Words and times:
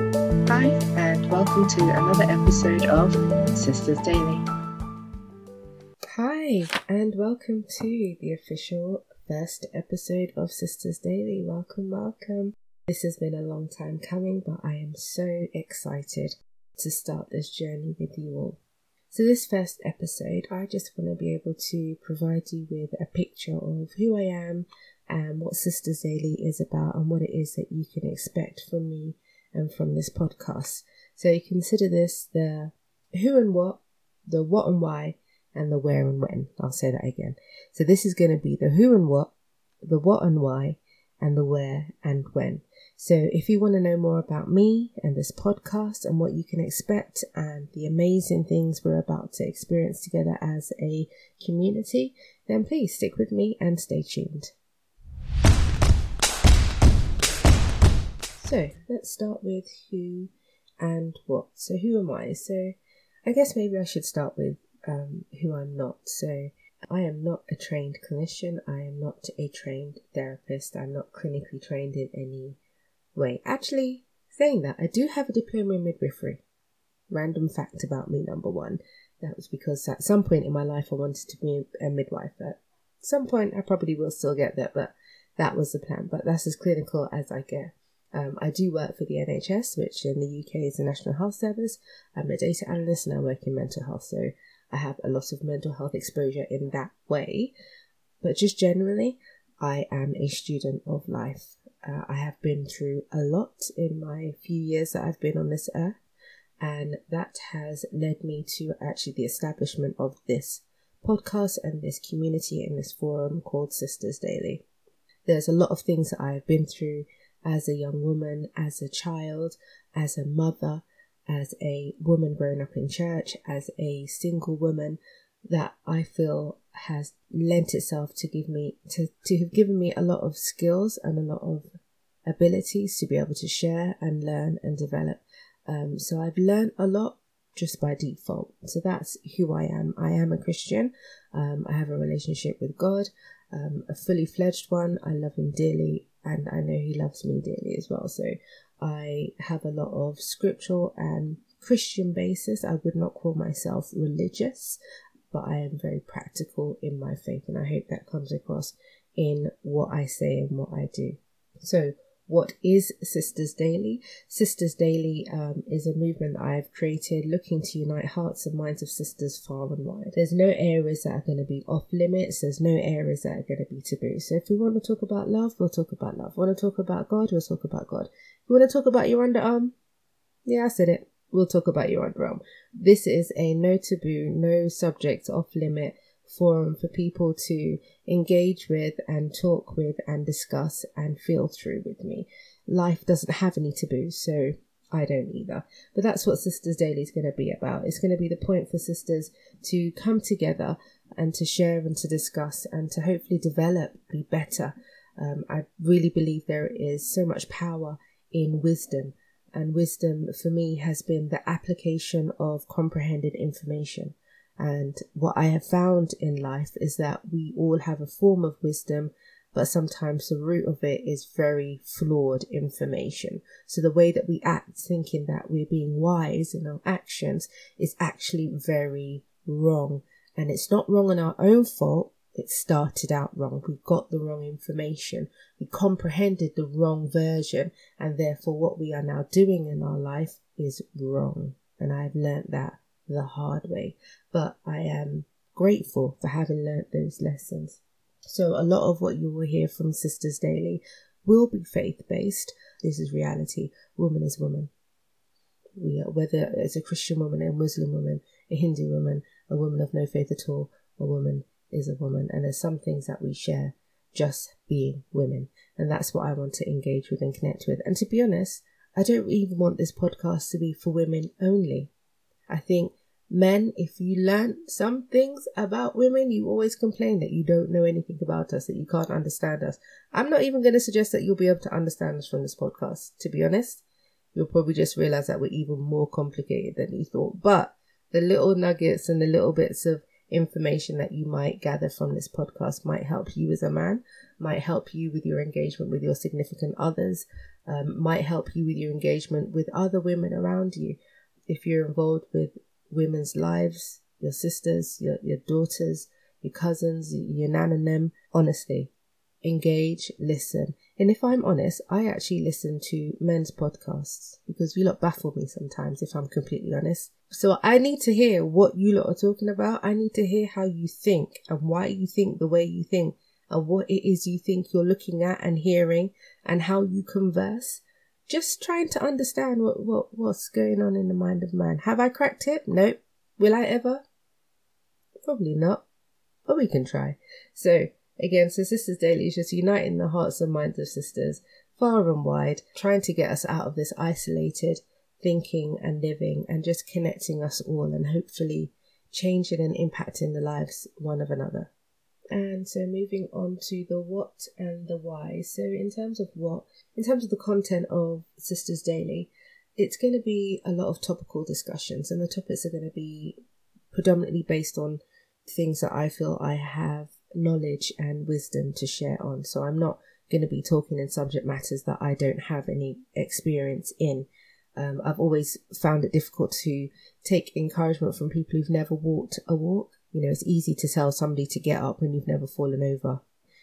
Hi, 0.00 0.64
and 0.96 1.30
welcome 1.30 1.68
to 1.68 1.82
another 1.90 2.24
episode 2.24 2.86
of 2.86 3.12
Sisters 3.50 3.98
Daily. 4.00 4.42
Hi, 6.16 6.62
and 6.88 7.14
welcome 7.14 7.66
to 7.80 8.16
the 8.18 8.32
official 8.32 9.04
first 9.28 9.66
episode 9.74 10.32
of 10.38 10.50
Sisters 10.50 10.98
Daily. 10.98 11.42
Welcome, 11.44 11.90
welcome. 11.90 12.54
This 12.88 13.02
has 13.02 13.18
been 13.18 13.34
a 13.34 13.42
long 13.42 13.68
time 13.68 13.98
coming, 13.98 14.42
but 14.44 14.60
I 14.64 14.76
am 14.76 14.94
so 14.96 15.48
excited 15.52 16.36
to 16.78 16.90
start 16.90 17.28
this 17.30 17.50
journey 17.50 17.94
with 18.00 18.16
you 18.16 18.34
all. 18.36 18.58
So, 19.10 19.22
this 19.22 19.44
first 19.44 19.82
episode, 19.84 20.46
I 20.50 20.64
just 20.64 20.92
want 20.96 21.10
to 21.10 21.14
be 21.14 21.34
able 21.34 21.54
to 21.72 21.96
provide 22.00 22.52
you 22.52 22.66
with 22.70 22.94
a 22.98 23.04
picture 23.04 23.58
of 23.58 23.90
who 23.98 24.16
I 24.16 24.22
am 24.22 24.64
and 25.10 25.40
what 25.40 25.56
Sisters 25.56 26.00
Daily 26.00 26.38
is 26.38 26.58
about 26.58 26.94
and 26.94 27.10
what 27.10 27.20
it 27.20 27.36
is 27.36 27.54
that 27.56 27.70
you 27.70 27.84
can 27.84 28.10
expect 28.10 28.62
from 28.70 28.88
me 28.88 29.16
and 29.52 29.72
from 29.72 29.94
this 29.94 30.10
podcast. 30.10 30.82
So, 31.14 31.30
you 31.30 31.40
consider 31.40 31.88
this 31.88 32.28
the 32.32 32.72
who 33.20 33.36
and 33.36 33.54
what, 33.54 33.78
the 34.26 34.42
what 34.42 34.68
and 34.68 34.80
why, 34.80 35.16
and 35.54 35.70
the 35.70 35.78
where 35.78 36.08
and 36.08 36.20
when. 36.20 36.48
I'll 36.60 36.72
say 36.72 36.90
that 36.90 37.06
again. 37.06 37.36
So, 37.72 37.84
this 37.84 38.04
is 38.06 38.14
going 38.14 38.30
to 38.30 38.42
be 38.42 38.56
the 38.56 38.70
who 38.70 38.94
and 38.94 39.08
what, 39.08 39.30
the 39.82 39.98
what 39.98 40.22
and 40.22 40.40
why, 40.40 40.76
and 41.20 41.36
the 41.36 41.44
where 41.44 41.88
and 42.02 42.24
when. 42.32 42.62
So, 42.96 43.28
if 43.32 43.48
you 43.48 43.60
want 43.60 43.74
to 43.74 43.80
know 43.80 43.96
more 43.96 44.18
about 44.18 44.50
me 44.50 44.92
and 45.02 45.16
this 45.16 45.32
podcast 45.32 46.04
and 46.04 46.18
what 46.18 46.32
you 46.32 46.44
can 46.44 46.60
expect 46.60 47.24
and 47.34 47.68
the 47.72 47.86
amazing 47.86 48.44
things 48.44 48.82
we're 48.84 48.98
about 48.98 49.32
to 49.34 49.48
experience 49.48 50.02
together 50.02 50.38
as 50.40 50.72
a 50.80 51.08
community, 51.44 52.14
then 52.46 52.64
please 52.64 52.94
stick 52.94 53.16
with 53.16 53.32
me 53.32 53.56
and 53.60 53.80
stay 53.80 54.02
tuned. 54.02 54.52
So, 58.50 58.68
let's 58.88 59.08
start 59.08 59.44
with 59.44 59.68
who 59.92 60.28
and 60.80 61.16
what. 61.26 61.46
So, 61.54 61.76
who 61.76 62.00
am 62.00 62.10
I? 62.10 62.32
So, 62.32 62.72
I 63.24 63.30
guess 63.30 63.54
maybe 63.54 63.78
I 63.78 63.84
should 63.84 64.04
start 64.04 64.36
with 64.36 64.56
um, 64.88 65.24
who 65.40 65.54
I'm 65.54 65.76
not. 65.76 65.98
So, 66.06 66.50
I 66.90 67.02
am 67.02 67.22
not 67.22 67.44
a 67.48 67.54
trained 67.54 67.98
clinician. 68.02 68.56
I 68.66 68.80
am 68.80 68.98
not 68.98 69.26
a 69.38 69.46
trained 69.46 70.00
therapist. 70.16 70.74
I'm 70.74 70.92
not 70.92 71.12
clinically 71.12 71.64
trained 71.64 71.94
in 71.94 72.10
any 72.12 72.56
way. 73.14 73.40
Actually, 73.44 74.02
saying 74.30 74.62
that, 74.62 74.74
I 74.80 74.88
do 74.88 75.06
have 75.06 75.28
a 75.28 75.32
diploma 75.32 75.74
in 75.74 75.84
midwifery. 75.84 76.42
Random 77.08 77.48
fact 77.48 77.84
about 77.84 78.10
me, 78.10 78.24
number 78.26 78.50
one. 78.50 78.80
That 79.22 79.36
was 79.36 79.46
because 79.46 79.86
at 79.88 80.02
some 80.02 80.24
point 80.24 80.44
in 80.44 80.52
my 80.52 80.64
life 80.64 80.88
I 80.90 80.96
wanted 80.96 81.28
to 81.28 81.36
be 81.36 81.66
a 81.80 81.88
midwife. 81.88 82.32
At 82.40 82.58
some 83.00 83.28
point 83.28 83.54
I 83.56 83.60
probably 83.60 83.94
will 83.94 84.10
still 84.10 84.34
get 84.34 84.56
there, 84.56 84.72
but 84.74 84.92
that 85.36 85.56
was 85.56 85.70
the 85.70 85.78
plan. 85.78 86.08
But 86.10 86.24
that's 86.24 86.48
as 86.48 86.56
clinical 86.56 87.08
as 87.12 87.30
I 87.30 87.42
get. 87.42 87.74
Um, 88.12 88.38
I 88.40 88.50
do 88.50 88.72
work 88.72 88.98
for 88.98 89.04
the 89.04 89.16
NHS, 89.16 89.78
which 89.78 90.04
in 90.04 90.20
the 90.20 90.40
UK 90.40 90.66
is 90.66 90.76
the 90.76 90.84
National 90.84 91.14
Health 91.14 91.34
Service. 91.34 91.78
I'm 92.16 92.30
a 92.30 92.36
data 92.36 92.68
analyst 92.68 93.06
and 93.06 93.16
I 93.16 93.20
work 93.20 93.44
in 93.44 93.54
mental 93.54 93.84
health. 93.84 94.04
So 94.04 94.30
I 94.72 94.76
have 94.76 95.00
a 95.04 95.08
lot 95.08 95.32
of 95.32 95.44
mental 95.44 95.74
health 95.74 95.94
exposure 95.94 96.46
in 96.50 96.70
that 96.70 96.90
way. 97.08 97.52
But 98.22 98.36
just 98.36 98.58
generally, 98.58 99.18
I 99.60 99.86
am 99.92 100.14
a 100.16 100.28
student 100.28 100.82
of 100.86 101.08
life. 101.08 101.56
Uh, 101.86 102.02
I 102.08 102.14
have 102.14 102.40
been 102.42 102.66
through 102.66 103.02
a 103.12 103.18
lot 103.18 103.54
in 103.76 104.00
my 104.00 104.32
few 104.44 104.60
years 104.60 104.92
that 104.92 105.04
I've 105.04 105.20
been 105.20 105.38
on 105.38 105.48
this 105.48 105.70
earth, 105.74 105.94
and 106.60 106.96
that 107.10 107.38
has 107.52 107.86
led 107.92 108.22
me 108.22 108.44
to 108.58 108.74
actually 108.82 109.14
the 109.14 109.24
establishment 109.24 109.96
of 109.98 110.18
this 110.26 110.62
podcast 111.06 111.58
and 111.62 111.80
this 111.80 111.98
community 111.98 112.62
and 112.62 112.78
this 112.78 112.92
forum 112.92 113.40
called 113.40 113.72
Sisters 113.72 114.18
Daily. 114.18 114.64
There's 115.26 115.48
a 115.48 115.52
lot 115.52 115.70
of 115.70 115.80
things 115.80 116.10
that 116.10 116.20
I 116.20 116.32
have 116.32 116.46
been 116.46 116.66
through 116.66 117.04
as 117.44 117.68
a 117.68 117.74
young 117.74 118.02
woman, 118.02 118.48
as 118.56 118.82
a 118.82 118.88
child, 118.88 119.56
as 119.94 120.18
a 120.18 120.24
mother, 120.24 120.82
as 121.28 121.54
a 121.62 121.94
woman 122.00 122.34
growing 122.34 122.60
up 122.60 122.76
in 122.76 122.88
church, 122.88 123.36
as 123.46 123.70
a 123.78 124.06
single 124.06 124.56
woman, 124.56 124.98
that 125.48 125.74
I 125.86 126.02
feel 126.02 126.58
has 126.86 127.12
lent 127.32 127.74
itself 127.74 128.12
to 128.16 128.28
give 128.28 128.48
me 128.48 128.76
to, 128.90 129.08
to 129.26 129.38
have 129.38 129.52
given 129.52 129.78
me 129.78 129.92
a 129.96 130.02
lot 130.02 130.20
of 130.20 130.36
skills 130.36 130.98
and 131.02 131.18
a 131.18 131.22
lot 131.22 131.42
of 131.42 131.64
abilities 132.26 132.98
to 132.98 133.06
be 133.06 133.16
able 133.16 133.34
to 133.34 133.48
share 133.48 133.96
and 134.00 134.22
learn 134.22 134.58
and 134.62 134.76
develop. 134.76 135.20
Um, 135.66 135.98
so 135.98 136.20
I've 136.20 136.36
learned 136.36 136.72
a 136.78 136.86
lot 136.86 137.18
just 137.56 137.80
by 137.80 137.94
default. 137.94 138.52
So 138.66 138.80
that's 138.82 139.16
who 139.36 139.52
I 139.52 139.64
am. 139.64 139.94
I 139.98 140.10
am 140.10 140.32
a 140.32 140.38
Christian. 140.38 140.92
Um, 141.32 141.66
I 141.68 141.72
have 141.72 141.90
a 141.90 141.96
relationship 141.96 142.58
with 142.60 142.76
God, 142.76 143.08
um, 143.52 143.84
a 143.88 143.94
fully 143.94 144.26
fledged 144.26 144.70
one. 144.70 144.98
I 145.04 145.10
love 145.10 145.34
Him 145.36 145.52
dearly, 145.54 146.06
and 146.24 146.48
I 146.52 146.60
know 146.60 146.78
He 146.78 146.98
loves 146.98 147.24
me 147.24 147.40
dearly 147.40 147.76
as 147.76 147.88
well. 147.90 148.08
So 148.08 148.24
I 148.80 149.28
have 149.38 149.64
a 149.64 149.70
lot 149.70 149.92
of 149.92 150.20
scriptural 150.20 150.94
and 150.96 151.38
Christian 151.60 152.12
basis. 152.12 152.64
I 152.64 152.78
would 152.82 152.96
not 152.96 153.14
call 153.14 153.34
myself 153.34 153.90
religious, 153.94 154.78
but 155.32 155.44
I 155.46 155.58
am 155.58 155.78
very 155.80 156.00
practical 156.00 156.78
in 156.82 156.98
my 156.98 157.14
faith, 157.14 157.44
and 157.46 157.58
I 157.58 157.68
hope 157.68 157.88
that 157.88 158.06
comes 158.06 158.32
across 158.32 158.74
in 159.16 159.50
what 159.62 159.92
I 159.92 160.06
say 160.06 160.38
and 160.38 160.50
what 160.50 160.72
I 160.72 160.88
do. 160.92 161.16
So, 161.60 161.92
what 162.30 162.52
is 162.62 162.92
Sisters 163.02 163.54
Daily? 163.54 164.00
Sisters 164.28 164.76
Daily 164.76 165.26
um, 165.32 165.64
is 165.66 165.84
a 165.88 165.98
movement 165.98 166.36
I 166.40 166.54
have 166.54 166.72
created 166.72 167.26
looking 167.26 167.60
to 167.60 167.78
unite 167.80 168.06
hearts 168.06 168.46
and 168.46 168.56
minds 168.56 168.82
of 168.82 168.88
sisters 168.88 169.36
far 169.44 169.66
and 169.72 169.84
wide. 169.84 170.12
There's 170.14 170.32
no 170.32 170.46
areas 170.46 171.02
that 171.02 171.10
are 171.10 171.24
going 171.26 171.38
to 171.38 171.44
be 171.44 171.64
off 171.66 171.88
limits, 171.92 172.40
there's 172.40 172.60
no 172.60 172.70
areas 172.70 173.22
that 173.22 173.30
are 173.30 173.44
going 173.48 173.66
to 173.66 173.74
be 173.74 173.82
taboo. 173.82 174.20
So 174.20 174.36
if 174.36 174.44
we 174.48 174.56
want 174.56 174.80
to 174.80 174.80
talk 174.80 175.02
about 175.02 175.28
love, 175.28 175.54
we'll 175.58 175.68
talk 175.70 175.90
about 175.90 176.18
love. 176.18 176.36
We 176.36 176.46
Want 176.46 176.56
to 176.56 176.60
talk 176.60 176.78
about 176.78 177.08
God, 177.08 177.30
we'll 177.32 177.40
talk 177.40 177.64
about 177.64 177.88
God. 177.88 178.08
You 178.48 178.54
want 178.54 178.70
to 178.70 178.72
talk 178.72 178.86
about 178.86 179.08
your 179.08 179.26
underarm? 179.26 179.72
Yeah, 180.44 180.66
I 180.66 180.68
said 180.68 180.88
it. 180.88 181.10
We'll 181.32 181.48
talk 181.48 181.66
about 181.66 181.90
your 181.90 182.08
underarm. 182.08 182.42
This 182.72 183.08
is 183.08 183.32
a 183.36 183.54
no 183.54 183.76
taboo, 183.76 184.30
no 184.32 184.68
subject 184.68 185.28
off 185.28 185.48
limit 185.56 185.96
forum 186.36 186.76
for 186.80 186.88
people 186.88 187.34
to 187.34 187.78
engage 188.06 188.68
with 188.68 188.94
and 189.08 189.34
talk 189.34 189.76
with 189.76 189.96
and 190.06 190.24
discuss 190.24 190.84
and 190.96 191.20
feel 191.20 191.48
through 191.48 191.82
with 191.84 192.04
me. 192.04 192.26
Life 192.66 193.04
doesn't 193.04 193.34
have 193.34 193.58
any 193.58 193.72
taboos, 193.72 194.22
so 194.22 194.52
I 194.92 195.04
don't 195.04 195.30
either. 195.34 195.64
But 195.94 196.04
that's 196.04 196.26
what 196.26 196.38
Sisters 196.38 196.76
Daily 196.76 197.02
is 197.02 197.10
going 197.10 197.24
to 197.24 197.36
be 197.36 197.50
about. 197.50 197.84
It's 197.84 197.98
going 197.98 198.10
to 198.10 198.16
be 198.16 198.28
the 198.28 198.36
point 198.36 198.70
for 198.70 198.78
sisters 198.78 199.30
to 199.64 199.92
come 199.92 200.20
together 200.20 200.76
and 201.16 201.34
to 201.34 201.44
share 201.44 201.78
and 201.78 201.96
to 201.96 202.08
discuss 202.08 202.66
and 202.72 202.90
to 202.92 203.02
hopefully 203.02 203.38
develop, 203.38 203.92
be 204.10 204.26
better. 204.30 204.74
Um, 205.20 205.44
I 205.48 205.64
really 205.82 206.10
believe 206.10 206.46
there 206.46 206.70
is 206.74 207.12
so 207.12 207.24
much 207.24 207.48
power 207.48 207.98
in 208.32 208.60
wisdom. 208.62 209.14
And 209.52 209.74
wisdom 209.74 210.28
for 210.40 210.50
me 210.50 210.76
has 210.76 211.02
been 211.02 211.28
the 211.28 211.48
application 211.48 212.30
of 212.38 212.68
comprehended 212.68 213.34
information. 213.34 214.14
And 214.60 214.98
what 215.14 215.38
I 215.38 215.44
have 215.44 215.64
found 215.64 216.10
in 216.20 216.36
life 216.36 216.72
is 216.76 216.98
that 216.98 217.22
we 217.32 217.54
all 217.56 217.78
have 217.78 218.02
a 218.02 218.06
form 218.06 218.44
of 218.44 218.62
wisdom, 218.62 219.12
but 219.54 219.64
sometimes 219.64 220.28
the 220.28 220.36
root 220.36 220.68
of 220.68 220.84
it 220.84 221.00
is 221.06 221.32
very 221.34 221.80
flawed 221.82 222.44
information. 222.52 223.40
So 223.66 223.80
the 223.80 223.90
way 223.90 224.12
that 224.12 224.28
we 224.28 224.42
act, 224.44 224.76
thinking 224.76 225.24
that 225.28 225.50
we're 225.50 225.64
being 225.64 225.98
wise 225.98 226.52
in 226.52 226.66
our 226.66 226.82
actions, 226.84 227.48
is 227.78 227.96
actually 227.98 228.50
very 228.52 229.22
wrong. 229.46 230.02
And 230.36 230.50
it's 230.50 230.70
not 230.70 230.90
wrong 230.90 231.10
on 231.10 231.18
our 231.18 231.36
own 231.38 231.64
fault, 231.64 232.12
it 232.34 232.50
started 232.50 233.10
out 233.10 233.34
wrong. 233.34 233.62
We 233.66 233.78
got 233.82 234.10
the 234.10 234.18
wrong 234.18 234.44
information. 234.44 235.28
We 235.58 235.68
comprehended 235.68 236.52
the 236.54 236.66
wrong 236.66 237.10
version, 237.10 237.70
and 237.98 238.18
therefore, 238.18 238.58
what 238.58 238.78
we 238.78 238.92
are 238.92 239.02
now 239.02 239.24
doing 239.32 239.66
in 239.66 239.82
our 239.82 239.98
life 239.98 240.34
is 240.58 240.82
wrong. 241.00 241.54
And 241.78 241.94
I've 241.94 242.14
learnt 242.14 242.50
that 242.50 242.74
the 243.14 243.24
hard 243.24 243.62
way, 243.68 243.96
but 244.32 244.56
I 244.66 244.78
am 244.78 245.24
grateful 245.54 246.16
for 246.20 246.28
having 246.28 246.64
learnt 246.64 246.92
those 246.92 247.20
lessons. 247.20 247.80
So, 248.20 248.54
a 248.56 248.62
lot 248.62 248.90
of 248.90 249.00
what 249.00 249.16
you 249.16 249.30
will 249.30 249.46
hear 249.46 249.68
from 249.68 249.92
Sisters 249.92 250.38
Daily 250.38 250.82
will 251.24 251.46
be 251.46 251.64
faith 251.64 252.02
based. 252.08 252.52
This 252.82 252.98
is 252.98 253.12
reality. 253.12 253.70
Woman 253.96 254.22
is 254.22 254.38
woman. 254.38 254.68
We 255.76 256.02
are, 256.04 256.10
whether 256.10 256.52
it's 256.56 256.76
a 256.76 256.82
Christian 256.82 257.18
woman, 257.18 257.42
a 257.42 257.52
Muslim 257.52 257.92
woman, 257.92 258.20
a 258.50 258.56
Hindu 258.56 258.90
woman, 258.90 259.22
a 259.48 259.56
woman 259.56 259.80
of 259.80 259.94
no 259.94 260.06
faith 260.06 260.30
at 260.30 260.48
all, 260.48 260.70
a 260.98 261.04
woman 261.04 261.44
is 261.70 261.88
a 261.88 261.94
woman, 261.94 262.28
and 262.30 262.44
there's 262.44 262.60
some 262.60 262.78
things 262.78 263.06
that 263.06 263.22
we 263.22 263.32
share 263.32 263.74
just 264.12 264.54
being 264.68 265.04
women, 265.12 265.48
and 265.78 265.90
that's 265.90 266.12
what 266.12 266.26
I 266.26 266.32
want 266.32 266.54
to 266.54 266.68
engage 266.68 267.10
with 267.10 267.22
and 267.22 267.34
connect 267.34 267.64
with. 267.68 267.80
And 267.84 267.96
to 267.96 268.06
be 268.06 268.20
honest, 268.20 268.62
I 268.96 269.02
don't 269.02 269.30
even 269.30 269.58
want 269.58 269.78
this 269.78 269.92
podcast 269.92 270.50
to 270.50 270.58
be 270.58 270.72
for 270.72 270.92
women 270.92 271.30
only. 271.40 271.90
I 272.48 272.58
think 272.58 272.92
men, 273.30 273.72
if 273.76 274.00
you 274.00 274.20
learn 274.24 274.56
some 274.66 275.06
things 275.06 275.46
about 275.56 275.94
women, 275.94 276.32
you 276.32 276.48
always 276.48 276.74
complain 276.74 277.20
that 277.20 277.30
you 277.30 277.44
don't 277.44 277.70
know 277.70 277.84
anything 277.84 278.18
about 278.20 278.52
us, 278.52 278.66
that 278.66 278.76
you 278.76 278.86
can't 278.86 279.10
understand 279.10 279.62
us. 279.62 279.78
I'm 280.12 280.28
not 280.28 280.42
even 280.42 280.62
going 280.62 280.74
to 280.74 280.80
suggest 280.80 281.12
that 281.12 281.22
you'll 281.22 281.36
be 281.36 281.48
able 281.48 281.60
to 281.60 281.74
understand 281.74 282.16
us 282.18 282.28
from 282.28 282.42
this 282.42 282.56
podcast, 282.56 283.12
to 283.20 283.28
be 283.28 283.44
honest. 283.44 283.82
You'll 284.34 284.46
probably 284.46 284.74
just 284.74 284.96
realize 284.96 285.28
that 285.28 285.40
we're 285.40 285.52
even 285.52 285.78
more 285.78 286.08
complicated 286.08 286.74
than 286.76 286.94
you 286.94 287.04
thought. 287.04 287.40
But 287.40 287.74
the 288.10 288.20
little 288.20 288.56
nuggets 288.56 289.08
and 289.08 289.22
the 289.22 289.26
little 289.26 289.52
bits 289.52 289.86
of 289.86 290.02
information 290.30 290.98
that 290.98 291.12
you 291.12 291.26
might 291.26 291.60
gather 291.60 291.88
from 291.88 292.14
this 292.14 292.28
podcast 292.28 292.84
might 292.84 293.04
help 293.04 293.36
you 293.36 293.52
as 293.52 293.62
a 293.62 293.70
man, 293.70 294.02
might 294.38 294.60
help 294.60 294.92
you 294.92 295.10
with 295.12 295.24
your 295.24 295.40
engagement 295.40 295.90
with 295.90 296.02
your 296.02 296.14
significant 296.14 296.74
others, 296.78 297.26
um, 297.66 298.00
might 298.00 298.24
help 298.24 298.54
you 298.54 298.66
with 298.66 298.76
your 298.76 298.92
engagement 298.92 299.50
with 299.50 299.68
other 299.72 300.00
women 300.00 300.32
around 300.32 300.74
you. 300.76 300.96
If 301.46 301.66
you're 301.66 301.86
involved 301.86 302.26
with 302.32 302.50
women's 302.90 303.36
lives, 303.36 304.00
your 304.20 304.32
sisters, 304.32 304.98
your, 305.00 305.18
your 305.22 305.38
daughters, 305.46 306.08
your 306.42 306.52
cousins, 306.52 307.14
your 307.14 307.48
nan 307.48 307.72
and 307.72 307.86
them, 307.86 308.12
honestly, 308.32 308.90
engage, 309.44 310.12
listen. 310.18 310.74
And 310.98 311.10
if 311.10 311.24
I'm 311.24 311.44
honest, 311.44 311.80
I 311.88 312.06
actually 312.06 312.42
listen 312.42 312.80
to 312.90 313.16
men's 313.20 313.50
podcasts 313.50 314.36
because 314.46 314.76
you 314.76 314.84
lot 314.84 315.00
baffle 315.00 315.32
me 315.34 315.46
sometimes, 315.46 316.02
if 316.02 316.14
I'm 316.14 316.28
completely 316.28 316.74
honest. 316.74 317.10
So 317.30 317.58
I 317.62 317.78
need 317.78 318.00
to 318.00 318.14
hear 318.14 318.44
what 318.44 318.76
you 318.76 318.94
lot 318.94 319.08
are 319.08 319.14
talking 319.14 319.48
about. 319.48 319.84
I 319.84 319.94
need 319.94 320.14
to 320.14 320.26
hear 320.26 320.46
how 320.46 320.64
you 320.64 320.88
think 320.88 321.40
and 321.48 321.62
why 321.62 321.86
you 321.86 322.06
think 322.06 322.38
the 322.38 322.48
way 322.48 322.64
you 322.64 322.84
think 322.84 323.14
and 323.48 323.66
what 323.66 323.88
it 323.88 324.06
is 324.08 324.26
you 324.26 324.38
think 324.38 324.72
you're 324.72 324.84
looking 324.84 325.22
at 325.22 325.42
and 325.42 325.58
hearing 325.58 326.10
and 326.44 326.62
how 326.62 326.82
you 326.82 327.02
converse. 327.02 327.80
Just 328.30 328.62
trying 328.62 328.88
to 328.90 329.02
understand 329.02 329.62
what, 329.62 329.84
what 329.84 330.16
what's 330.16 330.48
going 330.48 330.80
on 330.80 330.94
in 330.94 331.08
the 331.08 331.14
mind 331.14 331.42
of 331.42 331.52
man. 331.52 331.78
Have 331.84 331.98
I 331.98 332.08
cracked 332.08 332.46
it? 332.46 332.62
Nope. 332.66 333.02
Will 333.38 333.54
I 333.54 333.64
ever? 333.64 334.04
Probably 335.24 335.54
not. 335.54 335.84
But 336.46 336.56
we 336.56 336.68
can 336.68 336.84
try. 336.84 337.16
So 337.54 337.88
Again, 338.22 338.50
so 338.50 338.64
Sisters 338.64 338.98
Daily 338.98 339.28
is 339.28 339.34
just 339.34 339.52
uniting 339.52 339.96
the 339.96 340.08
hearts 340.08 340.40
and 340.40 340.52
minds 340.52 340.78
of 340.78 340.88
sisters 340.88 341.40
far 341.78 342.10
and 342.10 342.24
wide, 342.24 342.60
trying 342.76 343.00
to 343.02 343.14
get 343.14 343.30
us 343.30 343.46
out 343.48 343.66
of 343.66 343.76
this 343.76 343.92
isolated 343.96 344.80
thinking 345.22 345.78
and 345.82 346.02
living 346.02 346.44
and 346.48 346.64
just 346.64 346.86
connecting 346.86 347.42
us 347.42 347.60
all 347.62 347.92
and 347.94 348.08
hopefully 348.08 348.72
changing 349.10 349.60
and 349.60 349.74
impacting 349.74 350.34
the 350.34 350.40
lives 350.40 350.86
one 350.96 351.22
of 351.22 351.30
another. 351.30 351.70
And 352.30 352.68
so 352.68 352.80
moving 352.86 353.28
on 353.32 353.58
to 353.68 353.84
the 353.88 354.00
what 354.00 354.46
and 354.56 354.86
the 354.86 354.96
why. 354.96 355.42
So 355.42 355.62
in 355.62 355.90
terms 355.90 356.20
of 356.20 356.28
what, 356.34 356.64
in 356.96 357.04
terms 357.04 357.24
of 357.24 357.30
the 357.30 357.36
content 357.36 357.86
of 357.90 358.24
Sisters 358.38 358.82
Daily, 358.82 359.30
it's 359.76 359.96
going 359.96 360.12
to 360.12 360.22
be 360.22 360.60
a 360.64 360.70
lot 360.70 360.88
of 360.88 361.00
topical 361.00 361.44
discussions 361.44 362.10
and 362.10 362.20
the 362.20 362.28
topics 362.28 362.64
are 362.64 362.70
going 362.70 362.84
to 362.84 362.94
be 362.94 363.36
predominantly 363.92 364.44
based 364.46 364.78
on 364.78 365.00
things 365.48 365.80
that 365.80 365.92
I 365.92 366.08
feel 366.08 366.38
I 366.40 366.54
have 366.54 367.08
knowledge 367.34 367.92
and 367.98 368.26
wisdom 368.26 368.72
to 368.76 368.86
share 368.86 369.18
on. 369.20 369.44
So 369.44 369.64
I'm 369.64 369.78
not 369.78 369.98
going 370.30 370.42
to 370.42 370.46
be 370.46 370.62
talking 370.62 370.98
in 370.98 371.08
subject 371.08 371.46
matters 371.46 371.84
that 371.84 371.98
I 372.00 372.14
don't 372.14 372.44
have 372.44 372.68
any 372.68 372.98
experience 373.14 373.92
in. 373.98 374.26
Um, 374.76 375.00
I've 375.04 375.18
always 375.18 375.58
found 375.80 376.04
it 376.04 376.12
difficult 376.12 376.52
to 376.62 376.88
take 377.24 377.56
encouragement 377.56 378.14
from 378.14 378.30
people 378.30 378.58
who've 378.58 378.70
never 378.70 378.94
walked 378.94 379.40
a 379.48 379.54
walk. 379.54 379.90
You 380.12 380.22
know, 380.22 380.30
it's 380.30 380.46
easy 380.46 380.74
to 380.74 380.88
tell 380.88 381.12
somebody 381.12 381.46
to 381.46 381.60
get 381.60 381.82
up 381.82 382.00
when 382.00 382.12
you've 382.12 382.28
never 382.28 382.46
fallen 382.46 382.82
over. 382.82 383.20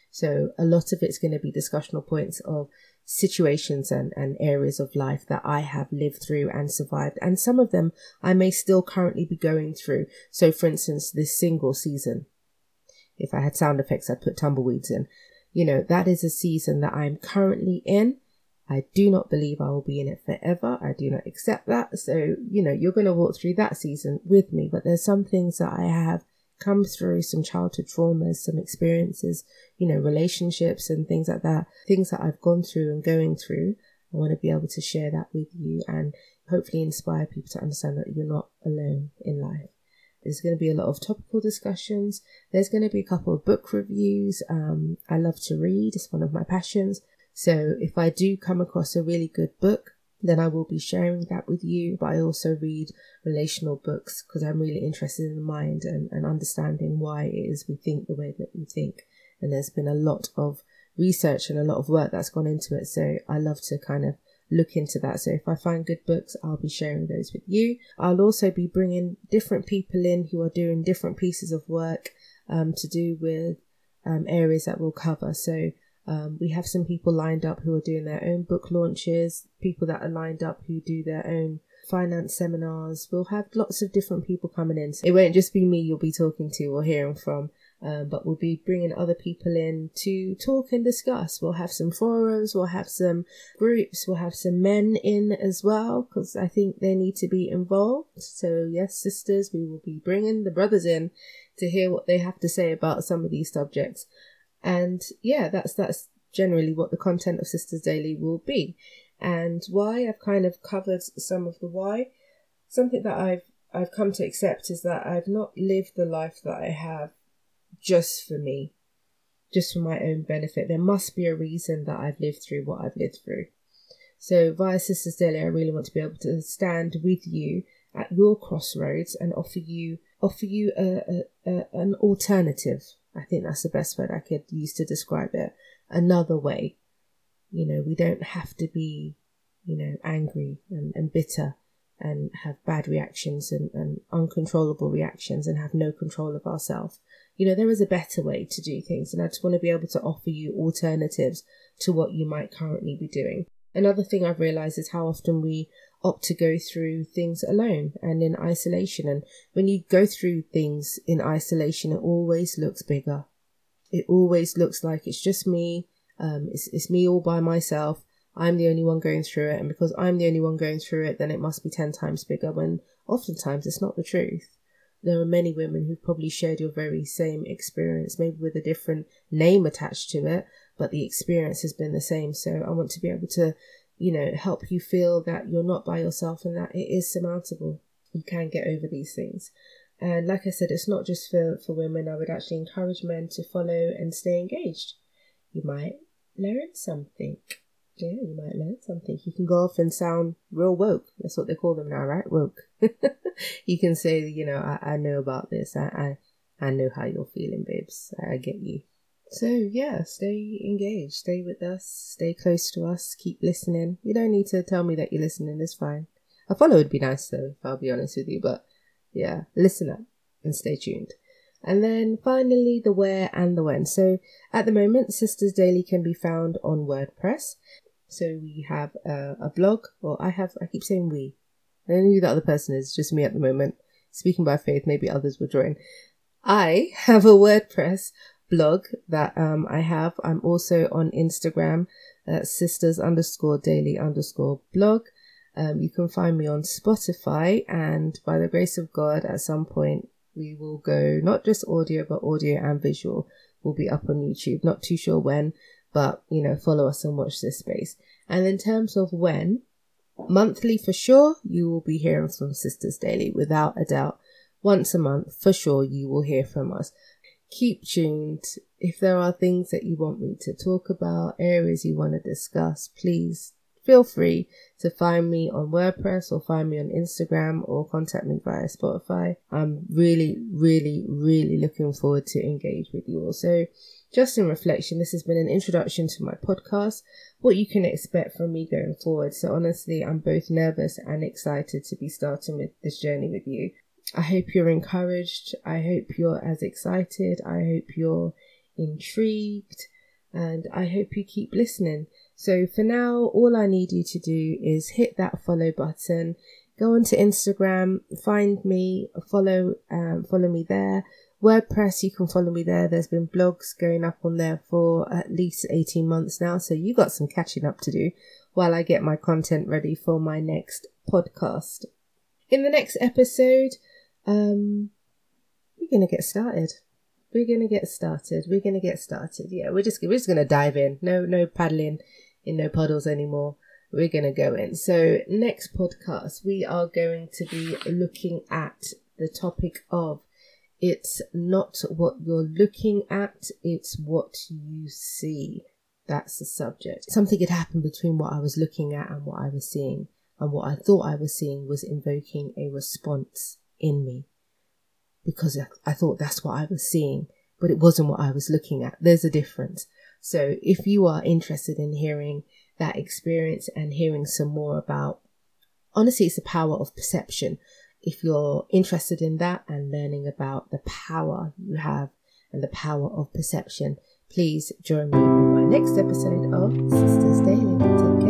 So 0.09 0.51
a 0.57 0.65
lot 0.65 0.93
of 0.93 0.99
it's 1.01 1.19
going 1.19 1.33
to 1.33 1.39
be 1.39 1.51
discussional 1.51 2.05
points 2.05 2.39
of 2.41 2.69
situations 3.05 3.91
and, 3.91 4.13
and 4.15 4.37
areas 4.39 4.79
of 4.79 4.95
life 4.95 5.25
that 5.27 5.41
I 5.45 5.61
have 5.61 5.87
lived 5.91 6.23
through 6.25 6.49
and 6.49 6.71
survived. 6.71 7.17
And 7.21 7.39
some 7.39 7.59
of 7.59 7.71
them 7.71 7.91
I 8.21 8.33
may 8.33 8.51
still 8.51 8.81
currently 8.81 9.25
be 9.25 9.37
going 9.37 9.73
through. 9.73 10.07
So 10.31 10.51
for 10.51 10.67
instance, 10.67 11.11
this 11.11 11.37
single 11.37 11.73
season, 11.73 12.25
if 13.17 13.33
I 13.33 13.41
had 13.41 13.55
sound 13.55 13.79
effects, 13.79 14.09
I'd 14.09 14.21
put 14.21 14.37
tumbleweeds 14.37 14.91
in. 14.91 15.07
You 15.53 15.65
know, 15.65 15.85
that 15.87 16.07
is 16.07 16.23
a 16.23 16.29
season 16.29 16.81
that 16.81 16.93
I'm 16.93 17.17
currently 17.17 17.81
in. 17.85 18.17
I 18.69 18.83
do 18.93 19.09
not 19.09 19.29
believe 19.29 19.61
I 19.61 19.69
will 19.69 19.81
be 19.81 20.01
in 20.01 20.07
it 20.07 20.21
forever. 20.25 20.77
I 20.81 20.93
do 20.97 21.09
not 21.09 21.25
accept 21.25 21.67
that. 21.67 21.97
So, 21.97 22.35
you 22.49 22.61
know, 22.61 22.73
you're 22.73 22.91
going 22.91 23.05
to 23.05 23.13
walk 23.13 23.37
through 23.37 23.55
that 23.55 23.77
season 23.77 24.19
with 24.25 24.51
me, 24.51 24.69
but 24.69 24.83
there's 24.83 25.05
some 25.05 25.23
things 25.23 25.57
that 25.59 25.71
I 25.71 25.83
have 25.83 26.23
come 26.59 26.83
through, 26.83 27.21
some 27.21 27.43
childhood 27.43 27.87
traumas, 27.87 28.37
some 28.37 28.57
experiences, 28.57 29.43
you 29.77 29.87
know, 29.87 29.95
relationships 29.95 30.89
and 30.89 31.07
things 31.07 31.27
like 31.27 31.43
that, 31.43 31.67
things 31.87 32.09
that 32.09 32.21
I've 32.21 32.41
gone 32.41 32.63
through 32.63 32.91
and 32.91 33.03
going 33.03 33.35
through. 33.35 33.75
I 34.13 34.17
want 34.17 34.31
to 34.31 34.37
be 34.37 34.49
able 34.49 34.67
to 34.67 34.81
share 34.81 35.11
that 35.11 35.27
with 35.33 35.49
you 35.53 35.83
and 35.87 36.13
hopefully 36.49 36.81
inspire 36.81 37.25
people 37.25 37.49
to 37.51 37.61
understand 37.61 37.97
that 37.97 38.13
you're 38.15 38.25
not 38.25 38.49
alone 38.65 39.11
in 39.21 39.41
life. 39.41 39.69
There's 40.23 40.41
going 40.41 40.55
to 40.55 40.59
be 40.59 40.71
a 40.71 40.73
lot 40.73 40.87
of 40.87 40.99
topical 40.99 41.39
discussions. 41.39 42.21
There's 42.51 42.69
going 42.69 42.83
to 42.83 42.89
be 42.89 42.99
a 42.99 43.05
couple 43.05 43.33
of 43.33 43.45
book 43.45 43.71
reviews. 43.71 44.41
Um, 44.49 44.97
I 45.09 45.17
love 45.17 45.39
to 45.43 45.55
read, 45.55 45.95
it's 45.95 46.11
one 46.11 46.23
of 46.23 46.33
my 46.33 46.43
passions. 46.43 47.01
So 47.33 47.75
if 47.79 47.97
I 47.97 48.09
do 48.09 48.35
come 48.35 48.61
across 48.61 48.95
a 48.95 49.03
really 49.03 49.27
good 49.27 49.51
book, 49.59 49.91
then 50.21 50.39
I 50.39 50.47
will 50.47 50.65
be 50.65 50.79
sharing 50.79 51.25
that 51.29 51.47
with 51.47 51.63
you. 51.63 51.97
But 51.99 52.07
I 52.07 52.21
also 52.21 52.57
read 52.61 52.89
relational 53.25 53.81
books 53.83 54.23
because 54.23 54.43
I'm 54.43 54.59
really 54.59 54.85
interested 54.85 55.27
in 55.27 55.35
the 55.35 55.41
mind 55.41 55.83
and, 55.83 56.09
and 56.11 56.25
understanding 56.25 56.99
why 56.99 57.25
it 57.25 57.35
is 57.35 57.65
we 57.67 57.75
think 57.75 58.07
the 58.07 58.15
way 58.15 58.33
that 58.37 58.49
we 58.53 58.65
think. 58.65 59.03
And 59.41 59.53
there's 59.53 59.69
been 59.69 59.87
a 59.87 59.93
lot 59.93 60.29
of 60.35 60.61
research 60.97 61.49
and 61.49 61.59
a 61.59 61.63
lot 61.63 61.77
of 61.77 61.89
work 61.89 62.11
that's 62.11 62.29
gone 62.29 62.47
into 62.47 62.75
it. 62.75 62.87
So 62.87 63.17
I 63.29 63.37
love 63.37 63.59
to 63.63 63.77
kind 63.77 64.05
of 64.05 64.15
look 64.49 64.75
into 64.75 64.99
that. 64.99 65.19
So 65.19 65.31
if 65.31 65.47
I 65.47 65.55
find 65.55 65.85
good 65.85 66.05
books, 66.05 66.35
I'll 66.43 66.57
be 66.57 66.69
sharing 66.69 67.07
those 67.07 67.31
with 67.33 67.43
you. 67.45 67.77
I'll 67.99 68.21
also 68.21 68.49
be 68.49 68.67
bringing 68.67 69.17
different 69.29 69.65
people 69.65 70.05
in 70.05 70.29
who 70.31 70.41
are 70.41 70.49
doing 70.49 70.83
different 70.83 71.17
pieces 71.17 71.51
of 71.51 71.63
work 71.67 72.09
um, 72.49 72.73
to 72.77 72.87
do 72.87 73.17
with 73.19 73.57
um, 74.05 74.25
areas 74.27 74.65
that 74.65 74.79
we'll 74.79 74.91
cover. 74.91 75.33
So 75.33 75.71
um, 76.07 76.37
we 76.39 76.49
have 76.51 76.65
some 76.65 76.85
people 76.85 77.13
lined 77.13 77.45
up 77.45 77.61
who 77.61 77.73
are 77.73 77.81
doing 77.81 78.05
their 78.05 78.23
own 78.23 78.43
book 78.43 78.71
launches, 78.71 79.45
people 79.61 79.85
that 79.87 80.01
are 80.01 80.09
lined 80.09 80.41
up 80.41 80.61
who 80.67 80.79
do 80.79 81.03
their 81.03 81.25
own 81.27 81.59
finance 81.89 82.37
seminars. 82.37 83.09
We'll 83.11 83.25
have 83.25 83.45
lots 83.53 83.81
of 83.81 83.91
different 83.91 84.25
people 84.25 84.49
coming 84.49 84.77
in. 84.77 84.93
So 84.93 85.07
it 85.07 85.11
won't 85.11 85.33
just 85.33 85.53
be 85.53 85.65
me 85.65 85.79
you'll 85.79 85.97
be 85.97 86.11
talking 86.11 86.49
to 86.53 86.65
or 86.67 86.83
hearing 86.83 87.15
from. 87.15 87.49
Um, 87.79 88.09
but 88.09 88.25
we'll 88.25 88.35
be 88.35 88.61
bringing 88.65 88.91
other 88.93 89.13
people 89.13 89.55
in 89.55 89.91
to 89.97 90.33
talk 90.35 90.71
and 90.71 90.83
discuss. 90.83 91.41
We'll 91.41 91.53
have 91.53 91.71
some 91.71 91.91
forums, 91.91 92.55
we'll 92.55 92.67
have 92.67 92.89
some 92.89 93.25
groups, 93.59 94.07
we'll 94.07 94.17
have 94.17 94.33
some 94.33 94.63
men 94.63 94.95
in 95.03 95.31
as 95.31 95.61
well, 95.63 96.01
because 96.01 96.35
I 96.35 96.47
think 96.47 96.79
they 96.79 96.95
need 96.95 97.15
to 97.17 97.27
be 97.27 97.47
involved. 97.47 98.09
So, 98.17 98.67
yes, 98.67 98.97
sisters, 98.97 99.51
we 99.53 99.67
will 99.67 99.81
be 99.85 100.01
bringing 100.03 100.43
the 100.43 100.49
brothers 100.49 100.87
in 100.87 101.11
to 101.59 101.69
hear 101.69 101.91
what 101.91 102.07
they 102.07 102.17
have 102.17 102.39
to 102.39 102.49
say 102.49 102.71
about 102.71 103.03
some 103.03 103.23
of 103.23 103.29
these 103.29 103.51
subjects. 103.51 104.07
And 104.63 105.01
yeah, 105.21 105.49
that's, 105.49 105.73
that's 105.73 106.09
generally 106.33 106.73
what 106.73 106.91
the 106.91 106.97
content 106.97 107.39
of 107.39 107.47
Sisters 107.47 107.81
Daily 107.81 108.15
will 108.15 108.39
be. 108.39 108.75
And 109.19 109.63
why 109.69 110.07
I've 110.07 110.19
kind 110.19 110.45
of 110.45 110.61
covered 110.61 111.01
some 111.01 111.47
of 111.47 111.59
the 111.59 111.67
why. 111.67 112.09
Something 112.69 113.03
that 113.03 113.17
I've 113.17 113.43
I've 113.73 113.91
come 113.91 114.11
to 114.13 114.25
accept 114.25 114.69
is 114.69 114.81
that 114.83 115.05
I've 115.05 115.27
not 115.27 115.51
lived 115.57 115.91
the 115.95 116.05
life 116.05 116.39
that 116.43 116.55
I 116.55 116.69
have 116.69 117.11
just 117.81 118.27
for 118.27 118.37
me, 118.37 118.73
just 119.53 119.73
for 119.73 119.79
my 119.79 119.99
own 119.99 120.23
benefit. 120.23 120.67
There 120.67 120.77
must 120.77 121.15
be 121.15 121.25
a 121.27 121.35
reason 121.35 121.85
that 121.85 121.99
I've 121.99 122.19
lived 122.19 122.43
through 122.43 122.63
what 122.63 122.81
I've 122.81 122.95
lived 122.95 123.19
through. 123.23 123.47
So, 124.19 124.53
via 124.53 124.79
Sisters 124.79 125.15
Daily, 125.15 125.39
I 125.39 125.45
really 125.45 125.71
want 125.71 125.85
to 125.87 125.93
be 125.93 125.99
able 125.99 126.17
to 126.21 126.41
stand 126.41 126.97
with 127.03 127.27
you 127.27 127.63
at 127.93 128.11
your 128.11 128.37
crossroads 128.37 129.15
and 129.15 129.33
offer 129.33 129.59
you 129.59 129.99
offer 130.21 130.45
you 130.45 130.71
a, 130.77 131.01
a, 131.45 131.51
a 131.51 131.67
an 131.73 131.95
alternative. 131.95 132.83
I 133.17 133.23
think 133.23 133.43
that's 133.43 133.63
the 133.63 133.69
best 133.69 133.97
word 133.97 134.11
I 134.11 134.19
could 134.19 134.43
use 134.49 134.73
to 134.73 134.85
describe 134.85 135.31
it. 135.33 135.55
Another 135.89 136.37
way. 136.37 136.75
You 137.51 137.65
know, 137.65 137.83
we 137.85 137.95
don't 137.95 138.21
have 138.21 138.55
to 138.57 138.67
be, 138.67 139.15
you 139.65 139.77
know, 139.77 139.95
angry 140.03 140.59
and, 140.69 140.91
and 140.95 141.11
bitter 141.11 141.55
and 141.99 142.29
have 142.43 142.63
bad 142.65 142.87
reactions 142.87 143.51
and, 143.51 143.71
and 143.73 144.01
uncontrollable 144.11 144.89
reactions 144.89 145.47
and 145.47 145.57
have 145.57 145.73
no 145.73 145.91
control 145.91 146.35
of 146.35 146.45
ourselves 146.45 146.99
you 147.37 147.45
know, 147.47 147.55
there 147.55 147.69
is 147.69 147.81
a 147.81 147.85
better 147.85 148.23
way 148.23 148.47
to 148.49 148.61
do 148.61 148.81
things, 148.81 149.13
and 149.13 149.21
I 149.21 149.27
just 149.27 149.43
want 149.43 149.53
to 149.53 149.59
be 149.59 149.69
able 149.69 149.87
to 149.87 150.01
offer 150.01 150.31
you 150.31 150.53
alternatives 150.53 151.43
to 151.81 151.93
what 151.93 152.11
you 152.11 152.27
might 152.27 152.51
currently 152.51 152.97
be 152.99 153.07
doing. 153.07 153.45
Another 153.75 154.03
thing 154.03 154.25
I've 154.25 154.39
realized 154.39 154.79
is 154.79 154.89
how 154.89 155.07
often 155.07 155.41
we 155.41 155.69
opt 156.03 156.23
to 156.25 156.33
go 156.33 156.57
through 156.57 157.03
things 157.03 157.43
alone 157.43 157.93
and 158.01 158.21
in 158.21 158.35
isolation. 158.35 159.07
And 159.07 159.23
when 159.53 159.67
you 159.67 159.83
go 159.89 160.05
through 160.05 160.43
things 160.53 160.99
in 161.07 161.21
isolation, 161.21 161.91
it 161.91 161.97
always 161.97 162.57
looks 162.57 162.81
bigger. 162.81 163.25
It 163.91 164.05
always 164.07 164.57
looks 164.57 164.83
like 164.83 165.07
it's 165.07 165.21
just 165.21 165.47
me. 165.47 165.87
Um, 166.19 166.49
it's, 166.51 166.67
it's 166.73 166.89
me 166.89 167.07
all 167.07 167.21
by 167.21 167.39
myself. 167.39 168.03
I'm 168.35 168.57
the 168.57 168.67
only 168.67 168.83
one 168.83 168.99
going 168.99 169.23
through 169.23 169.51
it. 169.51 169.59
And 169.59 169.67
because 169.69 169.93
I'm 169.97 170.17
the 170.17 170.27
only 170.27 170.41
one 170.41 170.57
going 170.57 170.79
through 170.79 171.05
it, 171.07 171.17
then 171.17 171.31
it 171.31 171.39
must 171.39 171.63
be 171.63 171.69
10 171.69 171.91
times 171.91 172.23
bigger 172.23 172.51
when 172.51 172.81
oftentimes 173.07 173.65
it's 173.65 173.81
not 173.81 173.95
the 173.95 174.03
truth 174.03 174.57
there 175.03 175.19
are 175.21 175.25
many 175.25 175.53
women 175.53 175.85
who've 175.85 176.03
probably 176.03 176.29
shared 176.29 176.59
your 176.59 176.71
very 176.71 177.05
same 177.05 177.45
experience, 177.45 178.17
maybe 178.17 178.37
with 178.39 178.55
a 178.55 178.61
different 178.61 179.07
name 179.31 179.65
attached 179.65 180.09
to 180.11 180.25
it, 180.25 180.45
but 180.77 180.91
the 180.91 181.05
experience 181.05 181.61
has 181.61 181.73
been 181.73 181.93
the 181.93 182.01
same. 182.01 182.33
So 182.33 182.63
I 182.65 182.71
want 182.71 182.91
to 182.91 182.99
be 182.99 183.09
able 183.09 183.27
to, 183.27 183.53
you 183.97 184.11
know, 184.11 184.31
help 184.35 184.69
you 184.69 184.79
feel 184.79 185.23
that 185.23 185.49
you're 185.49 185.63
not 185.63 185.85
by 185.85 185.99
yourself 185.99 186.45
and 186.45 186.55
that 186.55 186.73
it 186.73 186.87
is 186.93 187.11
surmountable. 187.11 187.81
You 188.13 188.23
can 188.23 188.49
get 188.49 188.67
over 188.67 188.87
these 188.87 189.13
things. 189.13 189.51
And 189.99 190.27
like 190.27 190.45
I 190.45 190.51
said, 190.51 190.69
it's 190.69 190.87
not 190.87 191.05
just 191.05 191.29
for, 191.29 191.59
for 191.65 191.73
women. 191.73 192.07
I 192.07 192.15
would 192.15 192.29
actually 192.29 192.57
encourage 192.57 193.03
men 193.03 193.27
to 193.31 193.43
follow 193.43 193.91
and 193.97 194.13
stay 194.13 194.39
engaged. 194.39 194.93
You 195.51 195.63
might 195.65 195.93
learn 196.37 196.75
something 196.75 197.37
yeah, 197.97 198.11
you 198.11 198.35
might 198.37 198.55
learn 198.55 198.77
something. 198.81 199.19
You 199.23 199.33
can 199.33 199.45
go 199.45 199.65
off 199.65 199.79
and 199.79 199.93
sound 199.93 200.35
real 200.51 200.75
woke. 200.75 201.07
That's 201.19 201.37
what 201.37 201.47
they 201.47 201.55
call 201.55 201.73
them 201.73 201.89
now, 201.89 202.03
right? 202.05 202.29
Woke. 202.31 202.61
you 203.65 203.79
can 203.79 203.95
say, 203.95 204.19
you 204.19 204.45
know, 204.45 204.57
I, 204.57 204.93
I 204.93 204.97
know 204.97 205.17
about 205.17 205.49
this. 205.49 205.75
I, 205.75 206.17
I, 206.61 206.65
I 206.65 206.69
know 206.69 206.89
how 206.95 207.05
you're 207.05 207.25
feeling, 207.25 207.65
babes. 207.67 208.13
I, 208.19 208.33
I 208.33 208.37
get 208.37 208.55
you. 208.55 208.81
So 209.31 209.47
yeah, 209.47 210.03
stay 210.03 210.59
engaged, 210.63 211.13
stay 211.13 211.43
with 211.45 211.61
us, 211.61 211.85
stay 211.85 212.33
close 212.33 212.71
to 212.71 212.85
us, 212.85 213.15
keep 213.15 213.39
listening. 213.41 213.97
You 214.03 214.13
don't 214.13 214.31
need 214.31 214.47
to 214.47 214.63
tell 214.63 214.83
me 214.83 214.95
that 214.95 215.11
you're 215.11 215.21
listening, 215.21 215.59
it's 215.61 215.73
fine. 215.73 216.07
A 216.49 216.55
follow 216.55 216.77
would 216.77 216.89
be 216.89 216.99
nice 216.99 217.27
though, 217.27 217.55
if 217.57 217.65
I'll 217.65 217.77
be 217.77 217.91
honest 217.91 218.15
with 218.17 218.29
you, 218.29 218.39
but 218.41 218.65
yeah, 219.13 219.41
listen 219.55 219.89
up 219.89 219.99
and 220.43 220.55
stay 220.55 220.77
tuned. 220.77 221.13
And 221.63 221.83
then 221.83 222.17
finally, 222.23 222.81
the 222.83 222.93
where 222.93 223.29
and 223.33 223.57
the 223.57 223.63
when. 223.63 223.85
So 223.85 224.19
at 224.53 224.65
the 224.65 224.71
moment, 224.71 225.13
Sisters 225.13 225.53
Daily 225.53 225.83
can 225.83 226.03
be 226.03 226.13
found 226.13 226.57
on 226.63 226.87
WordPress. 226.87 227.55
So 228.07 228.39
we 228.41 228.65
have 228.69 228.91
a, 229.05 229.35
a 229.41 229.49
blog, 229.49 229.85
or 230.01 230.21
I 230.21 230.29
have, 230.29 230.51
I 230.61 230.67
keep 230.67 230.83
saying 230.83 231.09
we. 231.09 231.35
I 231.87 231.93
don't 231.93 232.05
know 232.05 232.13
who 232.13 232.21
the 232.21 232.29
other 232.29 232.41
person 232.41 232.75
is, 232.75 232.95
just 232.95 233.11
me 233.11 233.23
at 233.23 233.33
the 233.33 233.39
moment. 233.39 233.75
Speaking 234.11 234.45
by 234.45 234.57
faith, 234.57 234.83
maybe 234.85 235.09
others 235.09 235.39
will 235.39 235.47
join. 235.47 235.75
I 236.43 236.91
have 236.95 237.25
a 237.25 237.29
WordPress 237.29 238.11
blog 238.49 238.85
that 239.07 239.37
um, 239.37 239.67
I 239.69 239.81
have. 239.81 240.13
I'm 240.23 240.41
also 240.43 240.87
on 240.91 241.11
Instagram 241.11 241.87
at 242.25 242.47
sisters 242.47 242.99
underscore 242.99 243.57
daily 243.57 243.97
underscore 243.97 244.61
blog. 244.73 245.03
Um, 245.55 245.81
you 245.81 245.89
can 245.89 246.07
find 246.07 246.37
me 246.37 246.47
on 246.47 246.61
Spotify, 246.61 247.65
and 247.67 248.19
by 248.25 248.37
the 248.37 248.47
grace 248.47 248.77
of 248.77 248.93
God, 248.93 249.25
at 249.25 249.41
some 249.41 249.65
point 249.65 250.07
we 250.35 250.55
will 250.57 250.77
go 250.77 251.19
not 251.23 251.43
just 251.43 251.65
audio 251.67 252.05
but 252.07 252.23
audio 252.23 252.61
and 252.63 252.79
visual 252.79 253.27
will 253.63 253.73
be 253.73 253.89
up 253.89 254.07
on 254.07 254.17
YouTube. 254.17 254.63
Not 254.63 254.83
too 254.83 254.97
sure 254.97 255.19
when, 255.19 255.53
but 255.93 256.23
you 256.29 256.43
know, 256.43 256.55
follow 256.55 256.87
us 256.87 257.03
and 257.03 257.17
watch 257.17 257.41
this 257.41 257.59
space. 257.59 257.95
And 258.29 258.45
in 258.45 258.57
terms 258.57 258.95
of 258.95 259.11
when, 259.11 259.61
monthly 260.29 260.77
for 260.77 260.93
sure, 260.93 261.37
you 261.43 261.69
will 261.69 261.81
be 261.81 261.97
hearing 261.97 262.29
from 262.29 262.53
Sisters 262.53 262.97
Daily 262.97 263.31
without 263.31 263.79
a 263.79 263.85
doubt. 263.85 264.19
Once 264.61 264.93
a 264.93 264.99
month 264.99 265.35
for 265.39 265.53
sure, 265.53 265.83
you 265.83 266.09
will 266.09 266.23
hear 266.23 266.43
from 266.43 266.73
us 266.73 266.91
keep 267.49 267.83
tuned. 267.83 268.43
If 268.79 268.99
there 268.99 269.17
are 269.17 269.31
things 269.31 269.71
that 269.71 269.83
you 269.83 269.95
want 269.95 270.19
me 270.19 270.35
to 270.41 270.53
talk 270.53 270.89
about, 270.89 271.35
areas 271.39 271.85
you 271.85 271.95
want 271.95 272.13
to 272.13 272.19
discuss, 272.19 272.89
please 272.89 273.53
feel 273.87 274.03
free 274.03 274.47
to 274.79 274.89
find 274.89 275.31
me 275.31 275.49
on 275.49 275.71
WordPress 275.71 276.31
or 276.31 276.41
find 276.41 276.69
me 276.69 276.77
on 276.77 276.89
Instagram 276.89 277.61
or 277.67 277.87
contact 277.87 278.25
me 278.25 278.37
via 278.43 278.65
Spotify. 278.65 279.37
I'm 279.49 279.85
really, 279.89 280.37
really, 280.51 281.05
really 281.07 281.57
looking 281.57 281.93
forward 281.93 282.27
to 282.27 282.43
engage 282.43 282.89
with 282.93 283.05
you 283.07 283.23
all. 283.23 283.33
So, 283.33 283.65
just 284.13 284.37
in 284.37 284.47
reflection, 284.47 284.99
this 284.99 285.11
has 285.11 285.23
been 285.23 285.37
an 285.37 285.49
introduction 285.49 286.07
to 286.07 286.23
my 286.23 286.33
podcast, 286.33 287.01
what 287.39 287.55
you 287.55 287.65
can 287.65 287.85
expect 287.85 288.35
from 288.35 288.53
me 288.53 288.67
going 288.69 288.95
forward. 289.01 289.33
So, 289.33 289.53
honestly, 289.53 290.03
I'm 290.03 290.19
both 290.19 290.49
nervous 290.49 290.97
and 290.97 291.23
excited 291.23 291.85
to 291.85 291.95
be 291.95 292.09
starting 292.09 292.57
with 292.57 292.71
this 292.83 292.99
journey 292.99 293.29
with 293.29 293.47
you. 293.47 293.71
I 294.15 294.21
hope 294.21 294.53
you're 294.53 294.69
encouraged. 294.69 295.55
I 295.65 295.81
hope 295.81 296.17
you're 296.17 296.43
as 296.43 296.61
excited. 296.61 297.41
I 297.45 297.59
hope 297.59 297.97
you're 297.97 298.33
intrigued. 298.77 299.87
And 300.33 300.67
I 300.73 300.85
hope 300.85 301.15
you 301.15 301.23
keep 301.23 301.53
listening. 301.53 302.07
So 302.35 302.67
for 302.67 302.83
now, 302.83 303.31
all 303.33 303.55
I 303.55 303.65
need 303.65 303.91
you 303.91 304.03
to 304.03 304.19
do 304.19 304.57
is 304.61 304.89
hit 304.89 305.17
that 305.17 305.43
follow 305.43 305.71
button. 305.71 306.35
Go 306.77 306.93
onto 306.93 307.15
Instagram, 307.15 308.01
find 308.23 308.63
me, 308.63 309.09
follow, 309.29 309.75
um, 309.89 310.23
follow 310.29 310.47
me 310.47 310.63
there. 310.67 311.03
WordPress, 311.41 312.03
you 312.03 312.11
can 312.11 312.27
follow 312.27 312.51
me 312.51 312.63
there. 312.63 312.87
There's 312.87 313.07
been 313.07 313.27
blogs 313.27 313.77
going 313.77 314.03
up 314.03 314.17
on 314.23 314.37
there 314.37 314.61
for 314.69 315.11
at 315.13 315.31
least 315.31 315.65
18 315.69 316.07
months 316.07 316.39
now. 316.39 316.57
So 316.57 316.73
you 316.73 316.93
got 316.93 317.11
some 317.11 317.27
catching 317.27 317.65
up 317.65 317.81
to 317.81 317.91
do 317.91 318.11
while 318.53 318.73
I 318.73 318.83
get 318.83 319.03
my 319.03 319.15
content 319.15 319.67
ready 319.67 319.95
for 319.95 320.19
my 320.19 320.39
next 320.39 320.87
podcast. 321.11 321.85
In 322.49 322.63
the 322.63 322.69
next 322.69 322.97
episode, 323.01 323.75
um, 324.27 324.91
we're 325.79 325.89
gonna 325.89 326.09
get 326.09 326.23
started. 326.23 326.73
We're 327.33 327.47
gonna 327.47 327.67
get 327.67 327.87
started. 327.87 328.45
We're 328.47 328.61
gonna 328.61 328.81
get 328.81 328.99
started. 328.99 329.47
Yeah, 329.49 329.69
we're 329.71 329.83
just 329.83 329.99
we're 330.01 330.11
just 330.11 330.27
gonna 330.27 330.45
dive 330.45 330.77
in. 330.77 330.99
No 331.01 331.25
no 331.25 331.45
paddling 331.45 331.99
in 332.45 332.57
no 332.57 332.69
puddles 332.69 333.07
anymore. 333.07 333.55
We're 333.91 334.09
gonna 334.09 334.33
go 334.33 334.53
in. 334.53 334.75
So 334.75 335.19
next 335.27 335.75
podcast 335.75 336.45
we 336.45 336.65
are 336.65 336.87
going 336.87 337.29
to 337.33 337.45
be 337.45 337.77
looking 337.89 338.41
at 338.51 338.87
the 339.17 339.29
topic 339.29 339.85
of 339.89 340.21
it's 340.79 341.21
not 341.33 341.77
what 341.89 342.15
you're 342.23 342.43
looking 342.43 343.03
at, 343.09 343.49
it's 343.63 343.97
what 343.97 344.35
you 344.49 344.89
see. 344.89 345.63
That's 346.07 346.37
the 346.39 346.45
subject. 346.45 347.11
Something 347.11 347.39
had 347.39 347.49
happened 347.49 347.83
between 347.83 348.17
what 348.17 348.31
I 348.31 348.39
was 348.39 348.57
looking 348.57 348.93
at 348.93 349.09
and 349.09 349.25
what 349.25 349.41
I 349.41 349.49
was 349.49 349.69
seeing. 349.69 350.07
And 350.39 350.51
what 350.51 350.67
I 350.67 350.75
thought 350.75 351.05
I 351.05 351.15
was 351.15 351.35
seeing 351.35 351.67
was 351.67 351.83
invoking 351.83 352.53
a 352.55 352.69
response 352.69 353.57
in 353.79 354.05
me 354.05 354.25
because 355.25 355.59
I 355.85 355.93
thought 355.93 356.19
that's 356.19 356.43
what 356.43 356.57
I 356.57 356.67
was 356.69 356.89
seeing, 356.89 357.27
but 357.59 357.69
it 357.69 357.79
wasn't 357.79 358.07
what 358.07 358.21
I 358.21 358.31
was 358.31 358.49
looking 358.49 358.83
at. 358.83 358.95
There's 359.01 359.25
a 359.25 359.29
difference. 359.29 359.85
So 360.21 360.55
if 360.61 360.87
you 360.87 361.05
are 361.05 361.23
interested 361.23 361.77
in 361.77 361.93
hearing 361.93 362.43
that 362.79 362.95
experience 362.95 363.69
and 363.75 363.93
hearing 363.93 364.25
some 364.25 364.47
more 364.47 364.77
about, 364.77 365.19
honestly, 365.93 366.27
it's 366.27 366.35
the 366.35 366.41
power 366.41 366.77
of 366.77 366.95
perception. 366.95 367.57
If 368.01 368.23
you're 368.23 368.65
interested 368.71 369.21
in 369.21 369.37
that 369.37 369.63
and 369.67 369.91
learning 369.91 370.27
about 370.27 370.71
the 370.71 370.79
power 370.79 371.53
you 371.57 371.75
have 371.75 372.09
and 372.53 372.63
the 372.63 372.69
power 372.69 373.09
of 373.09 373.33
perception, 373.33 373.97
please 374.29 374.71
join 374.81 375.09
me 375.09 375.17
on 375.17 375.55
my 375.55 375.77
next 375.77 375.97
episode 375.97 376.53
of 376.53 376.71
Sisters 376.89 377.41
Daily. 377.41 377.77
Take 377.79 378.21
care. 378.21 378.26